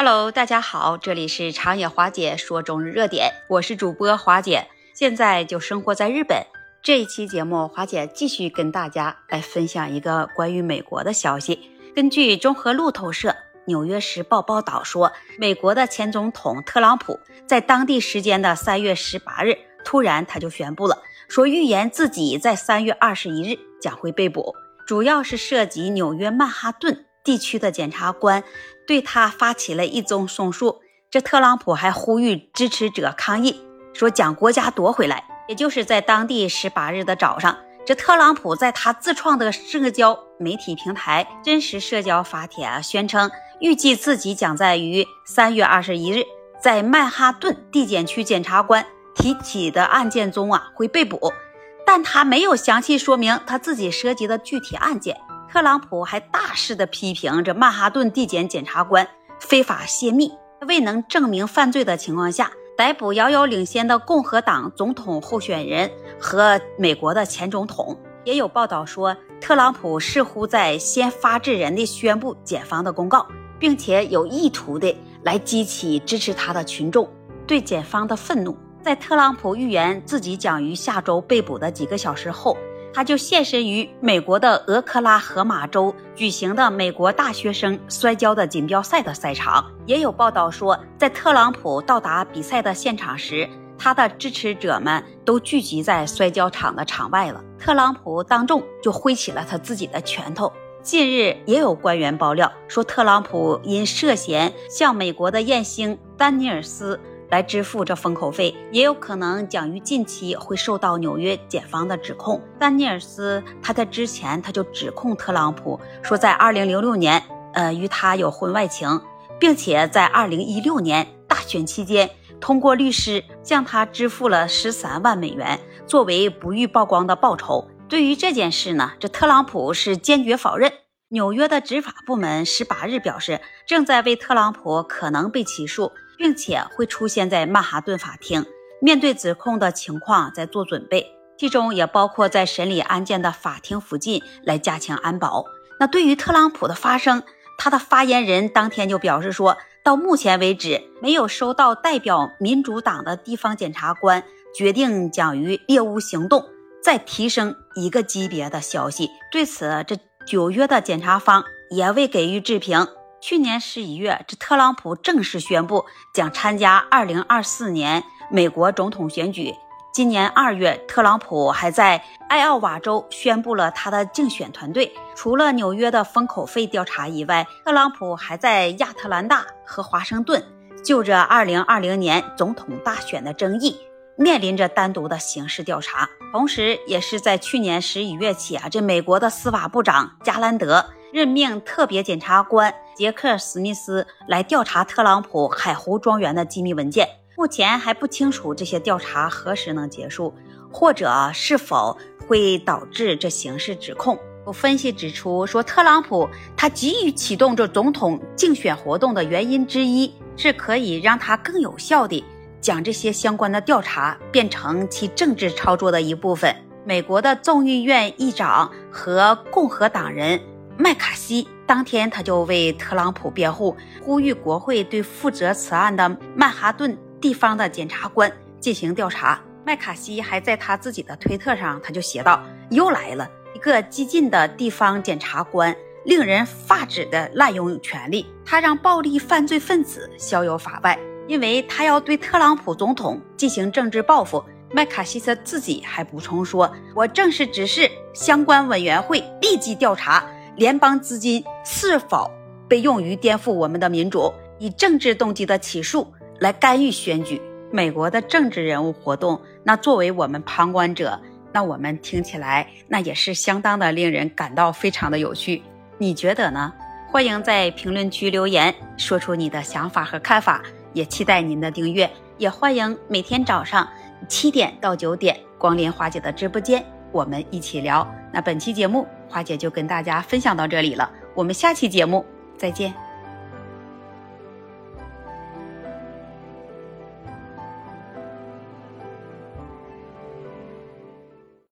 [0.00, 6.40] Hello，大家好，这里是长野华姐说中日热点，我是主播华姐，现在就生活在日本。
[6.84, 11.58] 这一期节目，华姐继续跟大家来分享一个关于美国的消息。
[11.96, 13.34] 根据综合路透社、
[13.64, 20.96] 纽约时报报道说，美国的前总统特朗普在当地时间的三月十八日，突然他就宣布了，
[21.26, 24.54] 说预言自己在三月二十一日将会被捕，
[24.86, 28.42] 主要是涉及纽约曼哈顿地区的检察官
[28.86, 30.80] 对他发起了一宗讼诉。
[31.10, 33.60] 这特朗普还呼吁支持者抗议，
[33.92, 35.22] 说将国家夺回来。
[35.46, 46.24] 也就是在当地十八日的早上，这特朗普在他自创的社交媒体平台“真实社交”发帖啊宣称，预计自己将在于三月二十一日
[46.62, 51.30] 在曼哈顿地检区检察官提起的案件中啊会被捕，
[51.84, 55.20] 但他没有详细说明他自己涉及的具体案件。
[55.50, 59.08] 特朗普还大肆的批评这曼哈顿地检检察官
[59.40, 60.30] 非法泄密，
[60.66, 62.50] 未能证明犯罪的情况下。
[62.76, 65.90] 逮捕遥遥领先的共和党总统候选人
[66.20, 73.26] 和美国的前总统，也有报道说，特朗普似乎在先发制人的宣布检方的公告，
[73.58, 77.10] 并且有意图的来激起支持他的群众
[77.48, 78.56] 对检方的愤怒。
[78.80, 82.56] 在特朗普预言自己将于下周被捕的几个小时后。
[82.92, 89.64] 他就现身于美国的俄克拉荷马州举行的美国大学生摔跤的锦标赛的赛场。
[89.86, 97.42] 也有报道说，在特朗普到达比赛的现场时，他的支持者们都聚集在摔跤场的场外了。
[97.58, 100.52] 特朗普当众就挥起了他自己的拳头。
[100.80, 106.98] 近日，也有官员爆料说，特朗普因涉嫌向美国的艳星丹尼尔斯。
[107.30, 112.40] 来支付这封口费，也有可能将于近期会受到纽约检方的指控。
[112.58, 117.22] 丹尼尔斯他在之前他就指控特朗普说，在二零零六年，
[117.54, 119.00] 呃，与他有婚外情，
[119.38, 127.68] 并且在二零一六年大选期间，通过律师向他支付了十三万美元作为不予曝光的报酬。
[127.88, 130.72] 对于这件事呢，这特朗普是坚决否认。
[131.10, 135.90] 纽约的执法部门十八日表示，正在为特朗普可能被起诉。
[136.18, 138.44] 并且会出现在曼哈顿法庭，
[138.82, 141.06] 面对指控的情况在做准备，
[141.38, 145.44] 其中也包括在审理案件的法庭附近来加强安保。
[145.80, 147.22] 那对于特朗普的发声，
[147.56, 154.24] 他的发言人当天就表示说，到目前为止没有收到代表民主党的地方检察官
[154.54, 156.44] 决定将于猎巫行动
[156.82, 159.08] 再提升一个级别的消息。
[159.30, 159.96] 对此，这
[160.26, 162.86] 九月的检察方也未给予置评。
[163.20, 165.84] 去年十一月，这特朗普正式宣布
[166.14, 169.52] 将参加二零二四年美国总统选举。
[169.92, 174.94] 今年二月，特朗普还在艾奥瓦州宣布了他的竞选团队。
[175.16, 180.40] 除了纽约的封口费调查以外，特朗普还在亚特兰大和华盛顿
[180.84, 183.76] 就着二零二零年总统大选的争议
[184.16, 186.08] 面临着单独的刑事调查。
[186.30, 190.86] 同时，也是在去年十一月起啊，这美国的司法部长加兰德。
[191.12, 197.08] 任命特别检察官杰克·史密斯来调查特朗普海湖庄园的机密文件。
[197.36, 200.34] 目前还不清楚这些调查何时能结束，
[200.72, 201.96] 或者是否
[202.26, 204.18] 会导致这刑事指控。
[204.44, 212.24] 有分析指出，说特朗普他急于启动这总统竞选活动的原因之一，是可以让他更有效地
[212.60, 216.54] 将这些相关的调查变成其政治操作的一部分。
[216.84, 220.40] 美国的众议院议长和共和党人。
[220.80, 229.40] 麦卡锡当天他就为特朗普辩护，呼吁国会对负责此案的曼哈顿地方的检察官进行调查。
[229.66, 232.40] 麦卡锡还在他自己的推特上，他就写道
[232.70, 235.74] ：“又来了一个激进的地方检察官，
[236.04, 240.96] 令人发指的滥用权力，他让暴力犯罪分子逍遥法外，
[241.26, 250.24] 因为他要对特朗普总统进行政治报复。”麦卡锡他自己还补充说：“我正式指示相关委员会立即调查。”
[250.58, 252.28] 联邦资金是否
[252.66, 257.40] 被用于颠覆我们的民主，以政治动机的起诉来干预选举？
[257.70, 261.20] 美国的政治人物活动，那作为我们旁观者，
[261.52, 265.62] 那我们听起来那也是相当的令人感到非常的有趣。
[265.96, 266.72] 你觉得呢？
[267.08, 270.60] 欢迎在评论区留言，说出你的想法和看法，
[270.92, 273.88] 也期待您的订阅，也欢迎每天早上
[274.26, 276.84] 七点到九点光临华姐的直播间，
[277.18, 278.06] 我们一起聊。
[278.32, 279.06] 那本期节目。
[279.30, 282.24] 花姐就跟大家分享到这里了，我们下期节目
[282.56, 283.07] 再见。